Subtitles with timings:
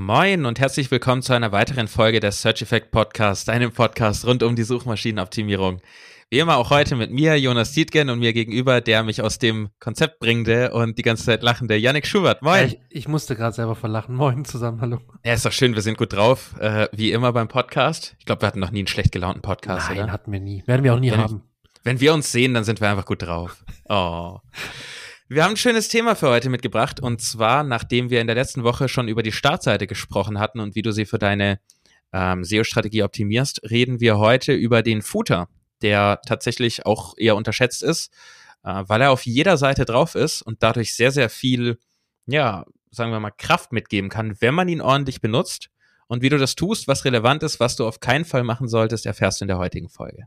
[0.00, 4.44] Moin und herzlich willkommen zu einer weiteren Folge des Search Effect Podcast, einem Podcast rund
[4.44, 5.80] um die Suchmaschinenoptimierung.
[6.30, 9.70] Wie immer auch heute mit mir, Jonas Dietgen, und mir gegenüber, der mich aus dem
[9.80, 12.42] Konzept bringende und die ganze Zeit lachende Yannick Schubert.
[12.42, 12.68] Moin.
[12.68, 14.14] Ich, ich musste gerade selber verlachen.
[14.14, 15.00] Moin zusammen, hallo.
[15.24, 18.14] Ja, ist doch schön, wir sind gut drauf, äh, wie immer beim Podcast.
[18.20, 20.12] Ich glaube, wir hatten noch nie einen schlecht gelaunten Podcast, Nein, oder?
[20.12, 20.62] hatten wir nie.
[20.66, 21.42] Werden wir auch nie Wenn- haben.
[21.82, 23.64] Wenn wir uns sehen, dann sind wir einfach gut drauf.
[23.88, 24.38] Oh.
[25.30, 28.64] Wir haben ein schönes Thema für heute mitgebracht und zwar, nachdem wir in der letzten
[28.64, 31.60] Woche schon über die Startseite gesprochen hatten und wie du sie für deine
[32.14, 35.50] ähm, SEO-Strategie optimierst, reden wir heute über den Footer,
[35.82, 38.10] der tatsächlich auch eher unterschätzt ist,
[38.64, 41.78] äh, weil er auf jeder Seite drauf ist und dadurch sehr, sehr viel,
[42.24, 45.68] ja, sagen wir mal, Kraft mitgeben kann, wenn man ihn ordentlich benutzt.
[46.06, 49.04] Und wie du das tust, was relevant ist, was du auf keinen Fall machen solltest,
[49.04, 50.26] erfährst du in der heutigen Folge.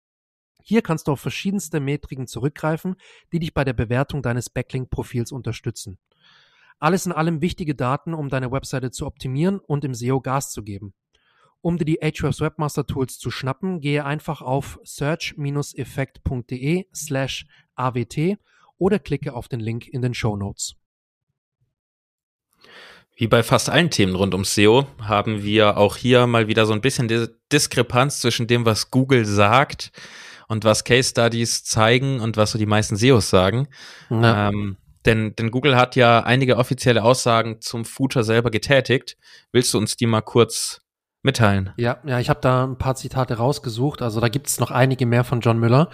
[0.63, 2.95] Hier kannst du auf verschiedenste Metriken zurückgreifen,
[3.31, 5.97] die dich bei der Bewertung deines Backlink-Profils unterstützen.
[6.79, 10.63] Alles in allem wichtige Daten, um deine Webseite zu optimieren und im SEO Gas zu
[10.63, 10.93] geben.
[11.61, 18.17] Um dir die Ahrefs Webmaster Tools zu schnappen, gehe einfach auf search-effekt.de slash awt
[18.79, 20.73] oder klicke auf den Link in den Show Notes.
[23.15, 26.73] Wie bei fast allen Themen rund ums SEO haben wir auch hier mal wieder so
[26.73, 27.07] ein bisschen
[27.51, 29.91] Diskrepanz zwischen dem, was Google sagt
[30.51, 33.69] und was Case Studies zeigen und was so die meisten SEOs sagen.
[34.09, 34.49] Ja.
[34.49, 39.17] Ähm, denn, denn Google hat ja einige offizielle Aussagen zum Footer selber getätigt.
[39.53, 40.81] Willst du uns die mal kurz
[41.23, 41.71] mitteilen?
[41.77, 44.01] Ja, ja, ich habe da ein paar Zitate rausgesucht.
[44.01, 45.89] Also da gibt es noch einige mehr von John Müller.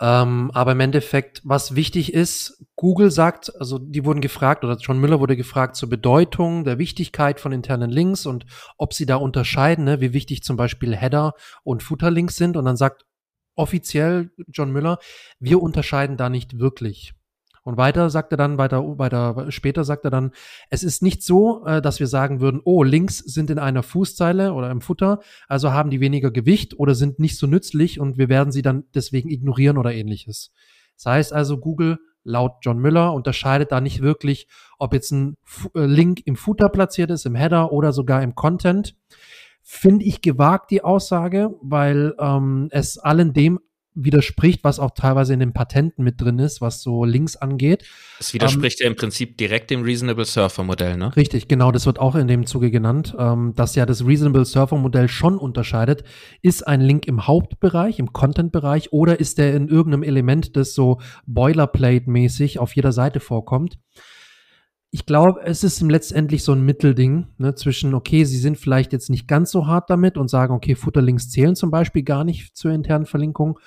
[0.00, 5.00] Ähm, aber im Endeffekt, was wichtig ist, Google sagt, also die wurden gefragt oder John
[5.00, 8.44] Müller wurde gefragt zur Bedeutung, der Wichtigkeit von internen Links und
[8.76, 11.32] ob sie da unterscheiden, ne, wie wichtig zum Beispiel Header
[11.64, 12.58] und Footerlinks sind.
[12.58, 13.07] Und dann sagt
[13.58, 14.98] offiziell John Müller,
[15.38, 17.14] wir unterscheiden da nicht wirklich.
[17.64, 20.30] Und weiter sagt er dann, weiter, weiter, später sagt er dann,
[20.70, 24.54] es ist nicht so, äh, dass wir sagen würden, oh, Links sind in einer Fußzeile
[24.54, 28.30] oder im Futter, also haben die weniger Gewicht oder sind nicht so nützlich und wir
[28.30, 30.50] werden sie dann deswegen ignorieren oder ähnliches.
[30.96, 34.48] Das heißt also, Google laut John Müller unterscheidet da nicht wirklich,
[34.78, 35.36] ob jetzt ein
[35.74, 38.96] äh, Link im Footer platziert ist, im Header oder sogar im Content.
[39.70, 43.60] Finde ich gewagt, die Aussage, weil ähm, es allen dem
[43.94, 47.84] widerspricht, was auch teilweise in den Patenten mit drin ist, was so Links angeht.
[48.18, 51.14] Es widerspricht ja im Prinzip direkt dem Reasonable Surfer Modell, ne?
[51.16, 54.78] Richtig, genau, das wird auch in dem Zuge genannt, ähm, dass ja das Reasonable Surfer
[54.78, 56.02] Modell schon unterscheidet.
[56.40, 60.98] Ist ein Link im Hauptbereich, im Content-Bereich oder ist der in irgendeinem Element, das so
[61.26, 63.78] Boilerplate-mäßig auf jeder Seite vorkommt?
[64.90, 69.10] Ich glaube, es ist letztendlich so ein Mittelding ne, zwischen, okay, sie sind vielleicht jetzt
[69.10, 72.70] nicht ganz so hart damit und sagen, okay, Futterlinks zählen zum Beispiel gar nicht zur
[72.72, 73.58] internen Verlinkung.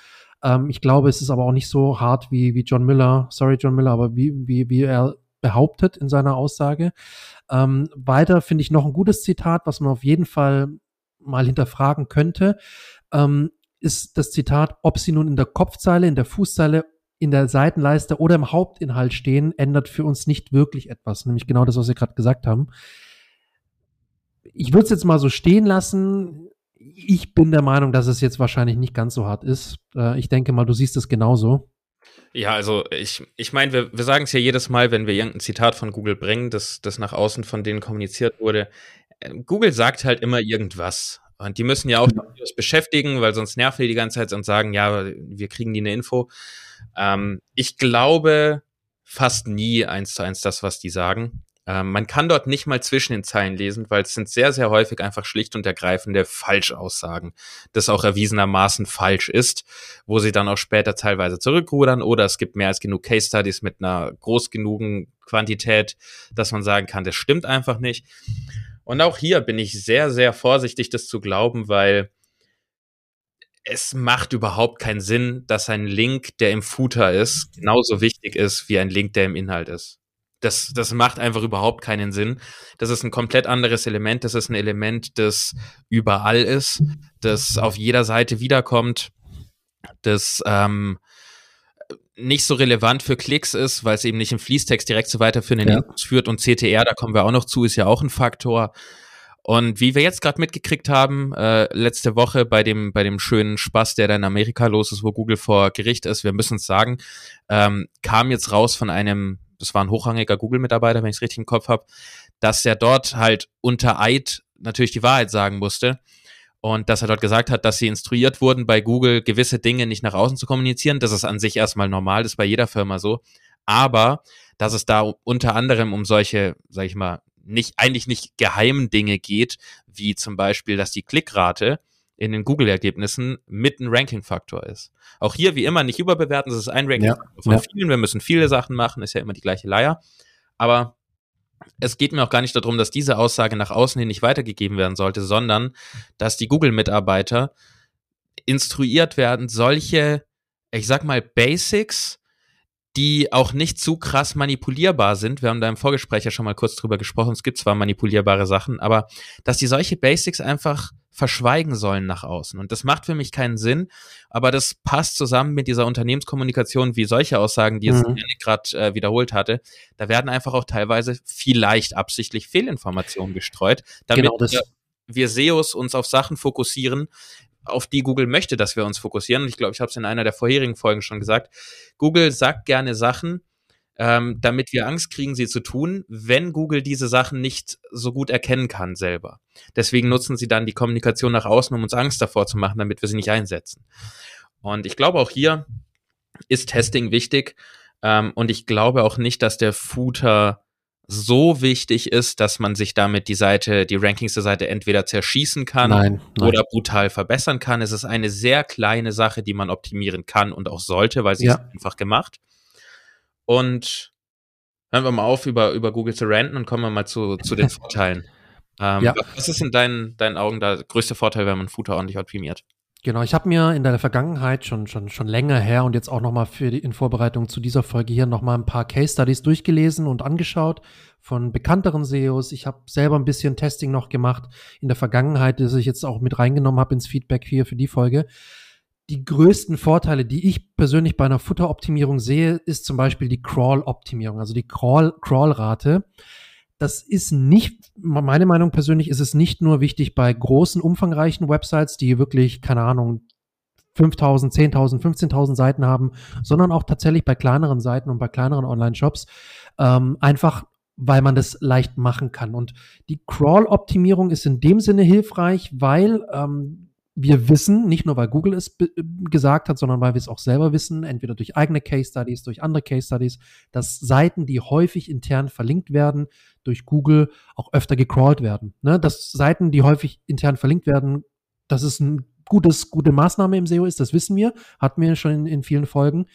[0.44, 3.58] Ähm, ich glaube, es ist aber auch nicht so hart wie, wie John Miller, sorry
[3.60, 6.92] John Miller, aber wie, wie, wie er behauptet in seiner Aussage.
[7.50, 10.70] Ähm, weiter finde ich noch ein gutes Zitat, was man auf jeden Fall
[11.20, 12.58] mal hinterfragen könnte,
[13.12, 16.86] ähm, ist das Zitat, ob sie nun in der Kopfzeile, in der Fußzeile,
[17.22, 21.28] in der Seitenleiste oder im Hauptinhalt stehen, ändert für uns nicht wirklich etwas.
[21.28, 22.70] Nämlich genau das, was wir gerade gesagt haben.
[24.44, 26.50] Ich würde es jetzt mal so stehen lassen.
[26.78, 29.78] Ich bin der Meinung, dass es jetzt wahrscheinlich nicht ganz so hart ist.
[29.96, 31.70] Äh, ich denke mal, du siehst es genauso.
[32.34, 35.42] Ja, also ich, ich meine, wir, wir sagen es ja jedes Mal, wenn wir irgendein
[35.42, 38.68] Zitat von Google bringen, das, das nach außen von denen kommuniziert wurde.
[39.20, 41.22] Äh, Google sagt halt immer irgendwas.
[41.38, 42.10] Und die müssen ja auch
[42.42, 45.80] das beschäftigen, weil sonst nerven die die ganze Zeit und sagen, ja, wir kriegen die
[45.80, 46.30] eine Info.
[46.98, 48.64] Ähm, ich glaube
[49.04, 51.44] fast nie eins zu eins das, was die sagen.
[51.68, 54.70] Ähm, man kann dort nicht mal zwischen den Zeilen lesen, weil es sind sehr, sehr
[54.72, 57.34] häufig einfach schlicht und ergreifende Falschaussagen,
[57.72, 59.64] das auch erwiesenermaßen falsch ist,
[60.08, 63.62] wo sie dann auch später teilweise zurückrudern oder es gibt mehr als genug Case Studies
[63.62, 65.98] mit einer groß genugen Quantität,
[66.34, 68.06] dass man sagen kann, das stimmt einfach nicht.
[68.84, 72.10] Und auch hier bin ich sehr, sehr vorsichtig, das zu glauben, weil
[73.64, 78.70] es macht überhaupt keinen Sinn, dass ein Link, der im Footer ist, genauso wichtig ist
[78.70, 80.00] wie ein Link, der im Inhalt ist.
[80.40, 82.40] Das, das macht einfach überhaupt keinen Sinn.
[82.80, 84.24] Das ist ein komplett anderes Element.
[84.24, 85.54] Das ist ein Element, das
[85.88, 86.82] überall ist,
[87.22, 89.12] das auf jeder Seite wiederkommt,
[90.02, 90.98] das ähm,
[92.16, 95.70] nicht so relevant für Klicks ist, weil es eben nicht im Fließtext direkt so weiterführenden
[95.70, 95.76] Ja.
[95.76, 98.74] Links führt und CTR, da kommen wir auch noch zu, ist ja auch ein Faktor.
[99.44, 103.58] Und wie wir jetzt gerade mitgekriegt haben, äh, letzte Woche bei dem, bei dem schönen
[103.58, 106.66] Spaß, der da in Amerika los ist, wo Google vor Gericht ist, wir müssen es
[106.66, 106.98] sagen,
[107.50, 111.40] ähm, kam jetzt raus von einem, das war ein hochrangiger Google-Mitarbeiter, wenn ich es richtig
[111.40, 111.86] im Kopf habe,
[112.40, 116.00] dass er dort halt unter Eid natürlich die Wahrheit sagen musste.
[116.64, 120.04] Und dass er dort gesagt hat, dass sie instruiert wurden, bei Google gewisse Dinge nicht
[120.04, 121.00] nach außen zu kommunizieren.
[121.00, 123.22] Das ist an sich erstmal normal, das ist bei jeder Firma so.
[123.66, 124.22] Aber
[124.60, 129.20] dass es da unter anderem um solche, sag ich mal, nicht, eigentlich nicht geheimen Dinge
[129.20, 129.58] geht,
[129.88, 131.80] wie zum Beispiel, dass die Klickrate
[132.18, 134.92] in den Google-Ergebnissen mit ein Ranking-Faktor ist.
[135.20, 137.60] Auch hier, wie immer, nicht überbewerten, das ist ein Ranking-Faktor ja, von ja.
[137.60, 137.90] vielen.
[137.90, 140.00] Wir müssen viele Sachen machen, ist ja immer die gleiche Leier.
[140.58, 140.96] Aber
[141.80, 144.78] es geht mir auch gar nicht darum, dass diese Aussage nach außen hin nicht weitergegeben
[144.78, 145.76] werden sollte, sondern
[146.20, 147.54] dass die Google-Mitarbeiter
[148.46, 150.24] instruiert werden, solche,
[150.72, 152.20] ich sag mal, Basics
[152.98, 155.42] die auch nicht zu krass manipulierbar sind.
[155.42, 157.32] Wir haben da im Vorgespräch ja schon mal kurz drüber gesprochen.
[157.32, 159.08] Es gibt zwar manipulierbare Sachen, aber
[159.44, 162.60] dass die solche Basics einfach verschweigen sollen nach außen.
[162.60, 163.90] Und das macht für mich keinen Sinn,
[164.30, 168.18] aber das passt zusammen mit dieser Unternehmenskommunikation, wie solche Aussagen, die jetzt mhm.
[168.42, 169.62] gerade äh, wiederholt hatte.
[169.98, 174.64] Da werden einfach auch teilweise vielleicht absichtlich Fehlinformationen gestreut, damit genau wir,
[175.08, 177.08] wir SEOs uns auf Sachen fokussieren,
[177.66, 179.48] auf die Google möchte, dass wir uns fokussieren.
[179.48, 181.54] Ich glaube, ich habe es in einer der vorherigen Folgen schon gesagt.
[181.98, 183.42] Google sagt gerne Sachen,
[183.98, 188.30] ähm, damit wir Angst kriegen, sie zu tun, wenn Google diese Sachen nicht so gut
[188.30, 189.40] erkennen kann selber.
[189.76, 193.02] Deswegen nutzen sie dann die Kommunikation nach außen, um uns Angst davor zu machen, damit
[193.02, 193.86] wir sie nicht einsetzen.
[194.62, 195.66] Und ich glaube, auch hier
[196.48, 197.56] ist Testing wichtig.
[198.02, 200.64] Ähm, und ich glaube auch nicht, dass der Footer
[201.08, 205.66] so wichtig ist, dass man sich damit die Seite, die Rankings der Seite entweder zerschießen
[205.66, 206.48] kann nein, nein.
[206.48, 207.82] oder brutal verbessern kann.
[207.82, 211.48] Es ist eine sehr kleine Sache, die man optimieren kann und auch sollte, weil sie
[211.48, 211.56] ja.
[211.56, 212.38] ist einfach gemacht.
[213.46, 214.14] Und
[214.92, 217.56] hören wir mal auf, über, über Google zu ranten und kommen wir mal zu, zu
[217.56, 218.26] den Vorteilen.
[218.80, 219.14] Ähm, ja.
[219.36, 222.64] Was ist in deinen, deinen Augen der größte Vorteil, wenn man Footer ordentlich optimiert?
[223.04, 226.22] Genau, ich habe mir in der Vergangenheit schon schon schon länger her und jetzt auch
[226.22, 229.14] noch mal für die in Vorbereitung zu dieser Folge hier noch mal ein paar Case
[229.14, 230.82] Studies durchgelesen und angeschaut
[231.20, 232.52] von bekannteren SEOs.
[232.52, 234.44] Ich habe selber ein bisschen Testing noch gemacht
[234.82, 237.88] in der Vergangenheit, das ich jetzt auch mit reingenommen habe ins Feedback hier für die
[237.88, 238.28] Folge.
[239.10, 244.40] Die größten Vorteile, die ich persönlich bei einer Futteroptimierung sehe, ist zum Beispiel die Crawl-Optimierung,
[244.40, 246.06] also die Crawl Crawl-Rate
[246.82, 251.96] das ist nicht, meine Meinung persönlich ist es nicht nur wichtig bei großen, umfangreichen Websites,
[251.96, 253.22] die wirklich, keine Ahnung,
[253.94, 259.28] 5000, 10.000, 15.000 Seiten haben, sondern auch tatsächlich bei kleineren Seiten und bei kleineren Online-Shops.
[259.78, 260.66] Ähm, einfach,
[260.98, 262.56] weil man das leicht machen kann.
[262.56, 262.74] Und
[263.10, 268.54] die Crawl-Optimierung ist in dem Sinne hilfreich, weil ähm, wir wissen, nicht nur weil Google
[268.54, 268.78] es
[269.30, 272.64] gesagt hat, sondern weil wir es auch selber wissen, entweder durch eigene Case Studies, durch
[272.64, 273.38] andere Case Studies,
[273.72, 276.28] dass Seiten, die häufig intern verlinkt werden,
[276.64, 278.74] durch Google auch öfter gecrawlt werden.
[278.82, 279.00] Ne?
[279.00, 281.24] Dass Seiten, die häufig intern verlinkt werden,
[281.68, 285.32] dass es ein gutes, gute Maßnahme im SEO ist, das wissen wir, hatten wir schon
[285.32, 286.28] in, in vielen Folgen.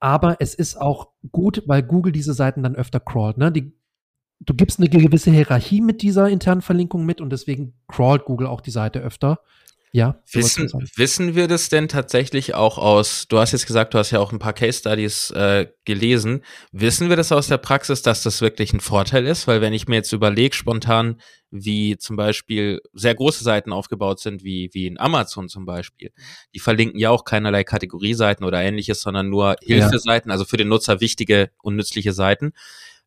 [0.00, 3.38] Aber es ist auch gut, weil Google diese Seiten dann öfter crawlt.
[3.38, 3.50] Ne?
[3.50, 3.72] Die,
[4.40, 8.60] du gibst eine gewisse Hierarchie mit dieser internen Verlinkung mit und deswegen crawlt Google auch
[8.60, 9.40] die Seite öfter.
[9.94, 10.20] Ja.
[10.32, 14.18] Wissen, wissen wir das denn tatsächlich auch aus, du hast jetzt gesagt, du hast ja
[14.18, 16.42] auch ein paar Case Studies äh, gelesen.
[16.72, 19.46] Wissen wir das aus der Praxis, dass das wirklich ein Vorteil ist?
[19.46, 21.20] Weil wenn ich mir jetzt überlege, spontan,
[21.52, 26.10] wie zum Beispiel sehr große Seiten aufgebaut sind, wie, wie in Amazon zum Beispiel,
[26.56, 30.32] die verlinken ja auch keinerlei Kategorieseiten oder ähnliches, sondern nur Hilfeseiten, ja.
[30.32, 32.52] also für den Nutzer wichtige und nützliche Seiten.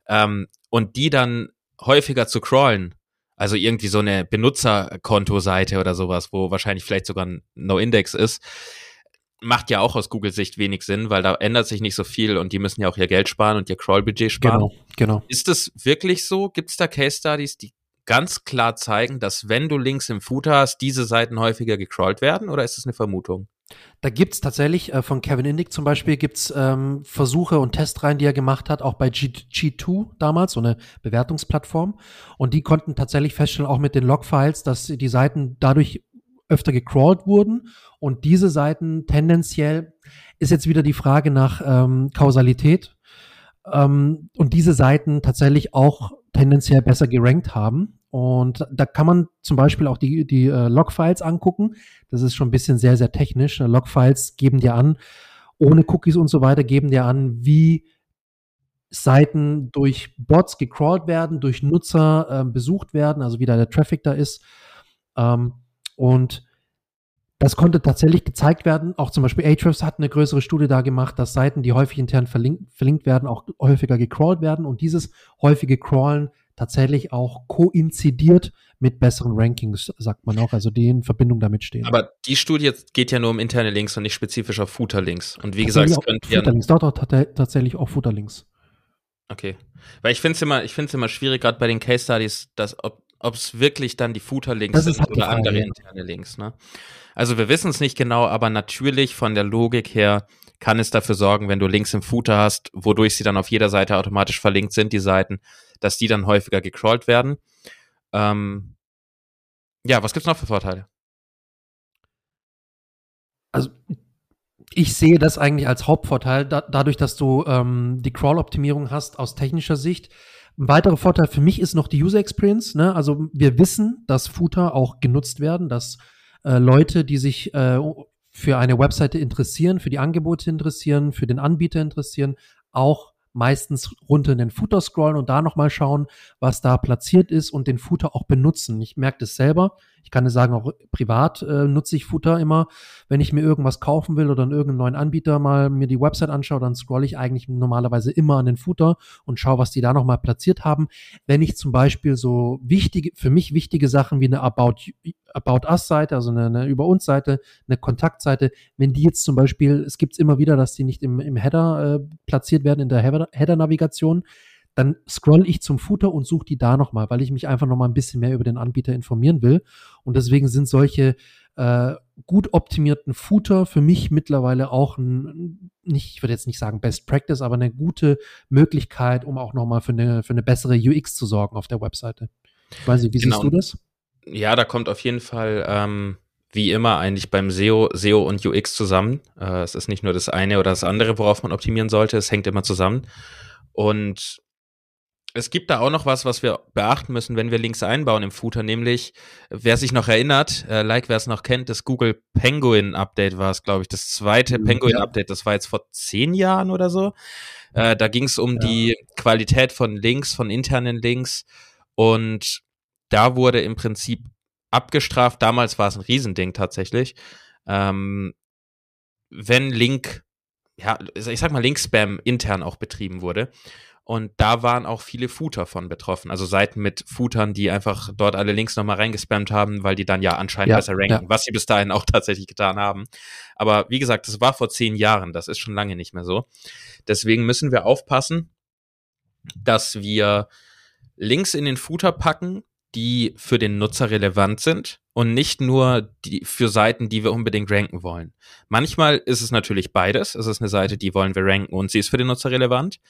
[0.08, 1.50] Ähm, und die dann
[1.82, 2.96] häufiger zu crawlen,
[3.38, 8.44] also irgendwie so eine Benutzerkontoseite oder sowas, wo wahrscheinlich vielleicht sogar ein No-Index ist,
[9.40, 12.52] macht ja auch aus Google-Sicht wenig Sinn, weil da ändert sich nicht so viel und
[12.52, 14.60] die müssen ja auch ihr Geld sparen und ihr Crawl-Budget sparen.
[14.60, 15.24] Genau, genau.
[15.28, 16.50] Ist das wirklich so?
[16.50, 17.74] Gibt es da Case-Studies, die
[18.06, 22.50] ganz klar zeigen, dass wenn du Links im Footer hast, diese Seiten häufiger gecrawlt werden
[22.50, 23.48] oder ist das eine Vermutung?
[24.02, 28.26] Da gibt's tatsächlich, äh, von Kevin Indig zum Beispiel, gibt's ähm, Versuche und Testreihen, die
[28.26, 32.00] er gemacht hat, auch bei G G2 damals, so eine Bewertungsplattform.
[32.38, 36.04] Und die konnten tatsächlich feststellen, auch mit den Logfiles, dass die Seiten dadurch
[36.50, 37.70] öfter gecrawlt wurden
[38.00, 39.94] und diese Seiten tendenziell
[40.40, 42.96] ist jetzt wieder die Frage nach ähm, Kausalität
[43.72, 47.97] ähm, und diese Seiten tatsächlich auch tendenziell besser gerankt haben.
[48.10, 51.76] Und da kann man zum Beispiel auch die, die äh, Logfiles angucken.
[52.10, 53.60] Das ist schon ein bisschen sehr, sehr technisch.
[53.60, 54.98] Äh, Logfiles geben dir an,
[55.58, 57.86] ohne Cookies und so weiter, geben dir an, wie
[58.90, 64.04] Seiten durch Bots gecrawlt werden, durch Nutzer äh, besucht werden, also wie da der Traffic
[64.04, 64.42] da ist.
[65.18, 65.54] Ähm,
[65.98, 66.48] und
[67.40, 68.98] das konnte tatsächlich gezeigt werden.
[68.98, 72.26] Auch zum Beispiel Ahrefs hat eine größere Studie da gemacht, dass Seiten, die häufig intern
[72.26, 74.66] verlinkt, verlinkt werden, auch häufiger gecrawlt werden.
[74.66, 75.12] Und dieses
[75.42, 81.40] häufige Crawlen tatsächlich auch koinzidiert mit besseren Rankings, sagt man auch, also die in Verbindung
[81.40, 81.86] damit stehen.
[81.86, 85.38] Aber die Studie geht ja nur um interne Links und nicht spezifisch auf Footer-Links.
[85.38, 86.40] Und wie gesagt, es könnte ja.
[86.40, 88.46] Footer-Links, dort tatsächlich auch Footer-Links.
[89.30, 89.56] Okay.
[90.02, 92.76] Weil ich finde es immer, immer schwierig, gerade bei den Case Studies, dass
[93.20, 96.38] ob es wirklich dann die Footer-Links sind halt oder andere interne Links.
[96.38, 96.54] Ne?
[97.16, 100.28] Also wir wissen es nicht genau, aber natürlich von der Logik her
[100.60, 103.70] kann es dafür sorgen, wenn du Links im Footer hast, wodurch sie dann auf jeder
[103.70, 105.40] Seite automatisch verlinkt sind, die Seiten,
[105.80, 107.38] dass die dann häufiger gecrawlt werden.
[108.12, 108.76] Ähm,
[109.84, 110.88] ja, was gibt's noch für Vorteile?
[113.52, 113.70] Also
[114.74, 119.36] ich sehe das eigentlich als Hauptvorteil, da, dadurch, dass du ähm, die Crawl-Optimierung hast aus
[119.36, 120.12] technischer Sicht.
[120.58, 122.76] Ein weiterer Vorteil für mich ist noch die User Experience.
[122.76, 122.94] Ne?
[122.94, 125.98] Also wir wissen, dass Footer auch genutzt werden, dass
[126.44, 127.80] äh, Leute, die sich äh,
[128.38, 132.36] für eine Webseite interessieren, für die Angebote interessieren, für den Anbieter interessieren,
[132.72, 136.06] auch meistens runter in den Footer scrollen und da nochmal schauen,
[136.40, 138.80] was da platziert ist und den Footer auch benutzen.
[138.80, 139.78] Ich merke das selber.
[140.08, 142.68] Ich kann es sagen, auch privat äh, nutze ich Footer immer.
[143.10, 146.30] Wenn ich mir irgendwas kaufen will oder in irgendeinen neuen Anbieter mal mir die Website
[146.30, 148.96] anschaue, dann scrolle ich eigentlich normalerweise immer an den Footer
[149.26, 150.88] und schaue, was die da nochmal platziert haben.
[151.26, 154.76] Wenn ich zum Beispiel so wichtige, für mich wichtige Sachen wie eine About,
[155.34, 159.98] About Us-Seite, also eine, eine Über uns-Seite, eine Kontaktseite, wenn die jetzt zum Beispiel, es
[159.98, 163.02] gibt es immer wieder, dass die nicht im, im Header äh, platziert werden, in der
[163.02, 164.24] Header-Navigation,
[164.78, 167.90] dann scroll ich zum Footer und suche die da nochmal, weil ich mich einfach nochmal
[167.90, 169.64] ein bisschen mehr über den Anbieter informieren will.
[170.04, 171.16] Und deswegen sind solche
[171.56, 171.96] äh,
[172.28, 177.08] gut optimierten Footer für mich mittlerweile auch ein, nicht, ich würde jetzt nicht sagen Best
[177.08, 178.20] Practice, aber eine gute
[178.50, 182.30] Möglichkeit, um auch nochmal für eine, für eine bessere UX zu sorgen auf der Webseite.
[182.70, 183.42] Ich weiß nicht, wie genau.
[183.42, 183.78] siehst du das?
[184.28, 186.18] Ja, da kommt auf jeden Fall, ähm,
[186.52, 189.22] wie immer eigentlich beim SEO, SEO und UX zusammen.
[189.40, 192.30] Äh, es ist nicht nur das eine oder das andere, worauf man optimieren sollte, es
[192.30, 193.08] hängt immer zusammen.
[193.72, 194.40] Und
[195.38, 198.32] es gibt da auch noch was, was wir beachten müssen, wenn wir Links einbauen im
[198.32, 199.14] Footer, nämlich,
[199.50, 203.52] wer sich noch erinnert, äh, like wer es noch kennt, das Google Penguin Update war
[203.52, 204.96] es, glaube ich, das zweite mhm, Penguin.
[204.98, 207.14] Update, das war jetzt vor zehn Jahren oder so.
[207.74, 208.60] Äh, da ging es um ja.
[208.60, 211.46] die Qualität von Links, von internen Links
[211.96, 212.62] und
[213.10, 214.26] da wurde im Prinzip
[214.72, 217.16] abgestraft, damals war es ein Riesending tatsächlich,
[217.68, 218.34] ähm,
[219.30, 220.24] wenn Link,
[220.78, 223.52] ja, ich sag mal Link-Spam intern auch betrieben wurde.
[224.08, 226.32] Und da waren auch viele Footer von betroffen.
[226.32, 230.22] Also Seiten mit Footern, die einfach dort alle Links nochmal reingespammt haben, weil die dann
[230.22, 231.30] ja anscheinend ja, besser ranken, ja.
[231.30, 233.04] was sie bis dahin auch tatsächlich getan haben.
[233.58, 235.34] Aber wie gesagt, das war vor zehn Jahren.
[235.34, 236.48] Das ist schon lange nicht mehr so.
[237.06, 238.50] Deswegen müssen wir aufpassen,
[239.58, 240.48] dass wir
[241.18, 242.64] Links in den Footer packen,
[242.96, 247.70] die für den Nutzer relevant sind und nicht nur die für Seiten, die wir unbedingt
[247.70, 248.34] ranken wollen.
[248.70, 250.34] Manchmal ist es natürlich beides.
[250.34, 253.02] Es ist eine Seite, die wollen wir ranken und sie ist für den Nutzer relevant.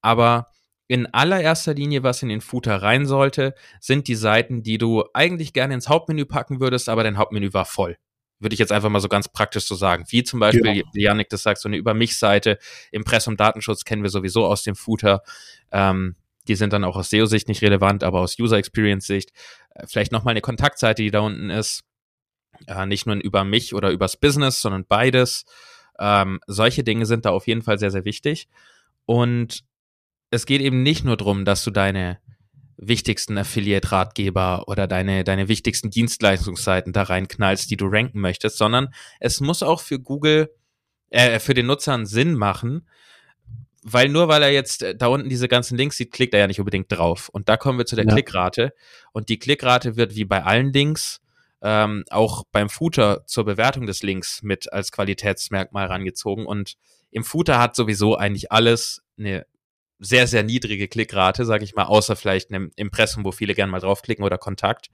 [0.00, 0.46] Aber
[0.86, 5.52] in allererster Linie, was in den Footer rein sollte, sind die Seiten, die du eigentlich
[5.52, 7.98] gerne ins Hauptmenü packen würdest, aber dein Hauptmenü war voll.
[8.40, 10.04] Würde ich jetzt einfach mal so ganz praktisch so sagen.
[10.08, 10.84] Wie zum Beispiel, ja.
[10.92, 12.58] wie Janik das sagt, so eine Über mich-Seite,
[12.90, 15.22] Impressum Datenschutz kennen wir sowieso aus dem Footer.
[15.72, 19.32] Ähm, die sind dann auch aus SEO-Sicht nicht relevant, aber aus User-Experience-Sicht.
[19.74, 21.82] Äh, vielleicht nochmal eine Kontaktseite, die da unten ist.
[22.66, 25.44] Äh, nicht nur über mich oder übers Business, sondern beides.
[25.98, 28.48] Ähm, solche Dinge sind da auf jeden Fall sehr, sehr wichtig.
[29.04, 29.64] Und
[30.30, 32.18] es geht eben nicht nur darum, dass du deine
[32.76, 39.40] wichtigsten Affiliate-Ratgeber oder deine, deine wichtigsten Dienstleistungsseiten da reinknallst, die du ranken möchtest, sondern es
[39.40, 40.54] muss auch für Google,
[41.10, 42.86] äh, für den Nutzer einen Sinn machen,
[43.82, 46.46] weil nur weil er jetzt äh, da unten diese ganzen Links sieht, klickt er ja
[46.46, 47.28] nicht unbedingt drauf.
[47.28, 48.12] Und da kommen wir zu der ja.
[48.12, 48.72] Klickrate.
[49.12, 51.20] Und die Klickrate wird wie bei allen Links
[51.62, 56.46] ähm, auch beim Footer zur Bewertung des Links mit als Qualitätsmerkmal rangezogen.
[56.46, 56.76] Und
[57.10, 59.46] im Footer hat sowieso eigentlich alles eine
[59.98, 63.80] sehr, sehr niedrige Klickrate, sage ich mal, außer vielleicht einem Impressum, wo viele gerne mal
[63.80, 64.90] draufklicken oder Kontakt.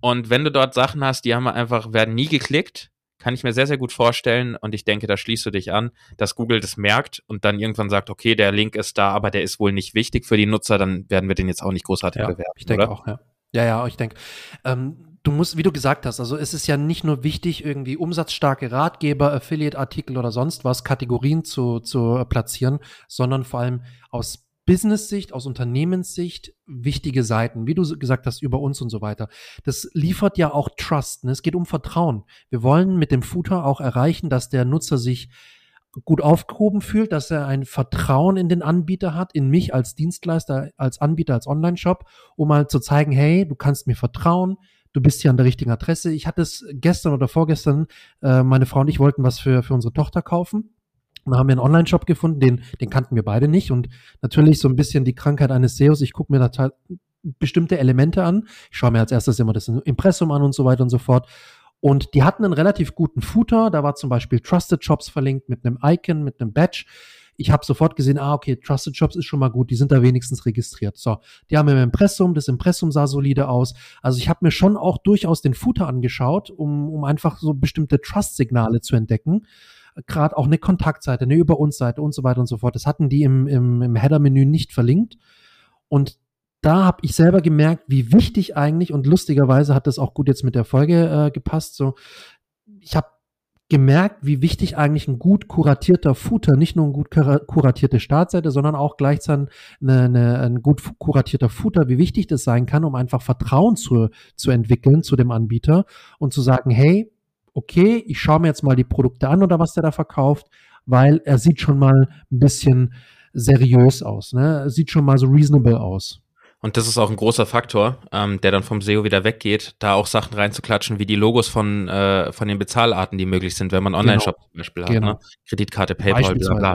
[0.00, 3.52] Und wenn du dort Sachen hast, die haben einfach, werden nie geklickt, kann ich mir
[3.52, 6.76] sehr, sehr gut vorstellen und ich denke, da schließt du dich an, dass Google das
[6.76, 9.94] merkt und dann irgendwann sagt, okay, der Link ist da, aber der ist wohl nicht
[9.94, 12.52] wichtig für die Nutzer, dann werden wir den jetzt auch nicht großartig ja, bewerten.
[12.56, 13.18] Ich denke auch, ja.
[13.56, 14.16] Ja, ja, ich denke.
[14.64, 17.96] Ähm, du musst, wie du gesagt hast, also es ist ja nicht nur wichtig, irgendwie
[17.96, 25.32] umsatzstarke Ratgeber, Affiliate-Artikel oder sonst was, Kategorien zu, zu platzieren, sondern vor allem aus Business-Sicht,
[25.32, 29.30] aus Unternehmenssicht wichtige Seiten, wie du gesagt hast, über uns und so weiter.
[29.64, 31.24] Das liefert ja auch Trust.
[31.24, 31.30] Ne?
[31.30, 32.24] Es geht um Vertrauen.
[32.50, 35.30] Wir wollen mit dem Footer auch erreichen, dass der Nutzer sich
[36.04, 40.70] gut aufgehoben fühlt, dass er ein Vertrauen in den Anbieter hat, in mich als Dienstleister,
[40.76, 42.04] als Anbieter, als Online-Shop,
[42.36, 44.56] um mal zu zeigen, hey, du kannst mir vertrauen,
[44.92, 46.12] du bist hier an der richtigen Adresse.
[46.12, 47.86] Ich hatte es gestern oder vorgestern,
[48.22, 50.70] äh, meine Frau und ich wollten was für, für unsere Tochter kaufen.
[51.24, 53.70] Da haben wir einen Online-Shop gefunden, den, den kannten wir beide nicht.
[53.72, 53.88] Und
[54.22, 56.00] natürlich so ein bisschen die Krankheit eines SEOs.
[56.00, 56.70] Ich gucke mir da
[57.38, 58.46] bestimmte Elemente an.
[58.70, 61.28] Ich schaue mir als erstes immer das Impressum an und so weiter und so fort.
[61.80, 63.70] Und die hatten einen relativ guten Footer.
[63.70, 66.84] Da war zum Beispiel Trusted Shops verlinkt mit einem Icon, mit einem Badge.
[67.36, 70.02] Ich habe sofort gesehen, ah, okay, Trusted Shops ist schon mal gut, die sind da
[70.02, 70.96] wenigstens registriert.
[70.96, 71.18] So,
[71.50, 73.74] die haben im Impressum, das Impressum sah solide aus.
[74.02, 78.00] Also ich habe mir schon auch durchaus den Footer angeschaut, um, um einfach so bestimmte
[78.00, 79.46] Trust-Signale zu entdecken.
[80.06, 82.74] Gerade auch eine Kontaktseite, eine Über uns Seite und so weiter und so fort.
[82.74, 85.18] Das hatten die im, im, im Header-Menü nicht verlinkt.
[85.88, 86.18] Und
[86.62, 90.44] da habe ich selber gemerkt, wie wichtig eigentlich und lustigerweise hat das auch gut jetzt
[90.44, 91.76] mit der Folge äh, gepasst.
[91.76, 91.94] So,
[92.80, 93.06] ich habe
[93.68, 98.76] gemerkt, wie wichtig eigentlich ein gut kuratierter Footer, nicht nur ein gut kuratierte Startseite, sondern
[98.76, 99.48] auch gleichzeitig
[99.80, 104.08] eine, eine, ein gut kuratierter Footer, wie wichtig das sein kann, um einfach Vertrauen zu,
[104.36, 105.84] zu entwickeln zu dem Anbieter
[106.18, 107.10] und zu sagen, hey,
[107.54, 110.46] okay, ich schaue mir jetzt mal die Produkte an oder was der da verkauft,
[110.84, 112.94] weil er sieht schon mal ein bisschen
[113.32, 114.70] seriös aus, ne?
[114.70, 116.22] sieht schon mal so reasonable aus.
[116.66, 119.94] Und das ist auch ein großer Faktor, ähm, der dann vom SEO wieder weggeht, da
[119.94, 123.84] auch Sachen reinzuklatschen, wie die Logos von, äh, von den Bezahlarten, die möglich sind, wenn
[123.84, 124.48] man Online-Shop genau.
[124.48, 124.90] zum Beispiel hat.
[124.90, 125.06] Genau.
[125.12, 125.18] Ne?
[125.48, 126.74] Kreditkarte, PayPal, bla bla.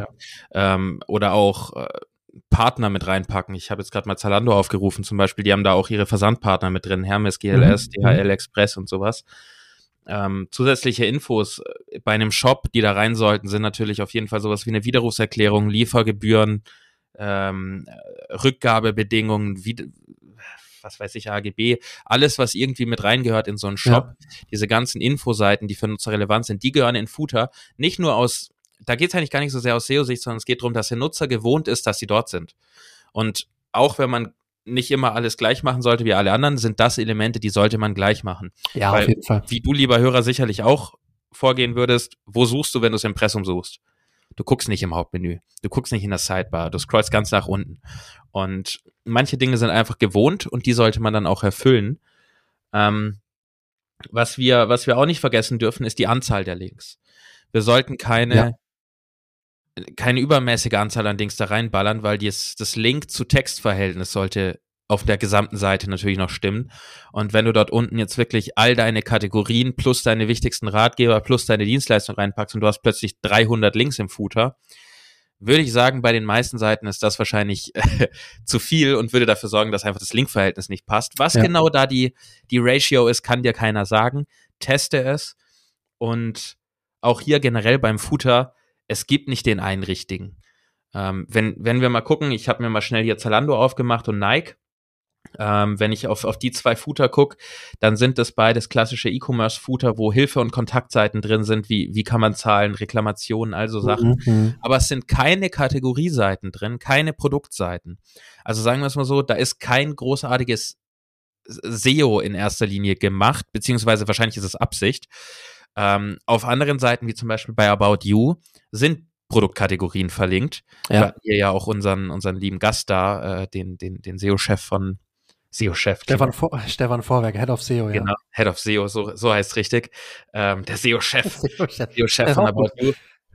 [0.54, 0.76] Ja.
[0.76, 1.90] Ähm, oder auch äh,
[2.50, 3.54] Partner mit reinpacken.
[3.54, 6.70] Ich habe jetzt gerade mal Zalando aufgerufen zum Beispiel, die haben da auch ihre Versandpartner
[6.70, 8.02] mit drin, Hermes, GLS, mhm.
[8.02, 9.26] DHL Express und sowas.
[10.08, 14.30] Ähm, zusätzliche Infos äh, bei einem Shop, die da rein sollten, sind natürlich auf jeden
[14.30, 16.64] Fall sowas wie eine Widerrufserklärung, Liefergebühren,
[17.18, 17.86] ähm,
[18.30, 19.76] Rückgabebedingungen, wie,
[20.82, 24.28] was weiß ich, AGB, alles, was irgendwie mit reingehört in so einen Shop, ja.
[24.52, 28.50] diese ganzen Infoseiten, die für Nutzer relevant sind, die gehören in Footer, nicht nur aus,
[28.86, 30.90] da geht es eigentlich gar nicht so sehr aus SEO-Sicht, sondern es geht darum, dass
[30.90, 32.56] der Nutzer gewohnt ist, dass sie dort sind.
[33.14, 36.98] Und auch wenn man nicht immer alles gleich machen sollte wie alle anderen, sind das
[36.98, 38.52] Elemente, die sollte man gleich machen.
[38.74, 39.44] Ja, Weil, auf jeden Fall.
[39.48, 40.94] Wie du, lieber Hörer, sicherlich auch
[41.32, 43.80] vorgehen würdest, wo suchst du, wenn du das Impressum suchst?
[44.36, 45.40] Du guckst nicht im Hauptmenü.
[45.62, 46.70] Du guckst nicht in das Sidebar.
[46.72, 47.82] Du scrollst ganz nach unten.
[48.32, 52.00] Und manche Dinge sind einfach gewohnt und die sollte man dann auch erfüllen.
[52.74, 53.20] Ähm,
[54.10, 56.98] was wir, was wir auch nicht vergessen dürfen, ist die Anzahl der Links.
[57.52, 58.36] Wir sollten keine,
[59.76, 59.86] ja.
[59.96, 64.60] keine übermäßige Anzahl an Links da reinballern, weil dies, das Link-zu-Text-Verhältnis sollte
[64.92, 66.70] auf der gesamten Seite natürlich noch stimmen.
[67.14, 71.46] Und wenn du dort unten jetzt wirklich all deine Kategorien plus deine wichtigsten Ratgeber plus
[71.46, 74.58] deine Dienstleistung reinpackst und du hast plötzlich 300 Links im Footer,
[75.40, 78.10] würde ich sagen, bei den meisten Seiten ist das wahrscheinlich äh,
[78.44, 81.14] zu viel und würde dafür sorgen, dass einfach das Linkverhältnis nicht passt.
[81.18, 81.42] Was ja.
[81.42, 82.14] genau da die,
[82.52, 84.26] die Ratio ist, kann dir keiner sagen.
[84.60, 85.38] Teste es.
[86.00, 86.58] Und
[87.00, 88.56] auch hier generell beim Footer,
[88.90, 90.36] es gibt nicht den einen richtigen.
[90.94, 94.20] Ähm, wenn, wenn wir mal gucken, ich habe mir mal schnell hier Zalando aufgemacht und
[94.20, 94.56] Nike.
[95.40, 97.38] Ähm, wenn ich auf, auf die zwei Footer gucke,
[97.80, 102.22] dann sind das beides klassische E-Commerce-Footer, wo Hilfe- und Kontaktseiten drin sind, wie, wie kann
[102.22, 104.22] man zahlen, Reklamationen, also Sachen.
[104.26, 104.56] Mhm.
[104.62, 107.98] Aber es sind keine Kategorieseiten drin, keine Produktseiten.
[108.44, 110.78] Also sagen wir es mal so, da ist kein großartiges
[111.46, 115.08] SEO in erster Linie gemacht, beziehungsweise wahrscheinlich ist es Absicht.
[115.76, 118.36] Ähm, auf anderen Seiten, wie zum Beispiel bei About You,
[118.72, 120.64] sind Produktkategorien verlinkt.
[120.90, 121.16] Ja.
[121.24, 125.00] Ihr ja auch unseren, unseren lieben Gast da, äh, den, den, den SEO-Chef von
[125.52, 126.02] SEO-Chef.
[126.04, 128.00] Stefan, Vor Stefan Vorwerk, Head of SEO, ja.
[128.00, 129.92] Genau, Head of SEO, so, so heißt richtig.
[130.34, 131.26] Ähm, der SEO-Chef.
[131.36, 132.94] SEO-Chef SEO von About You.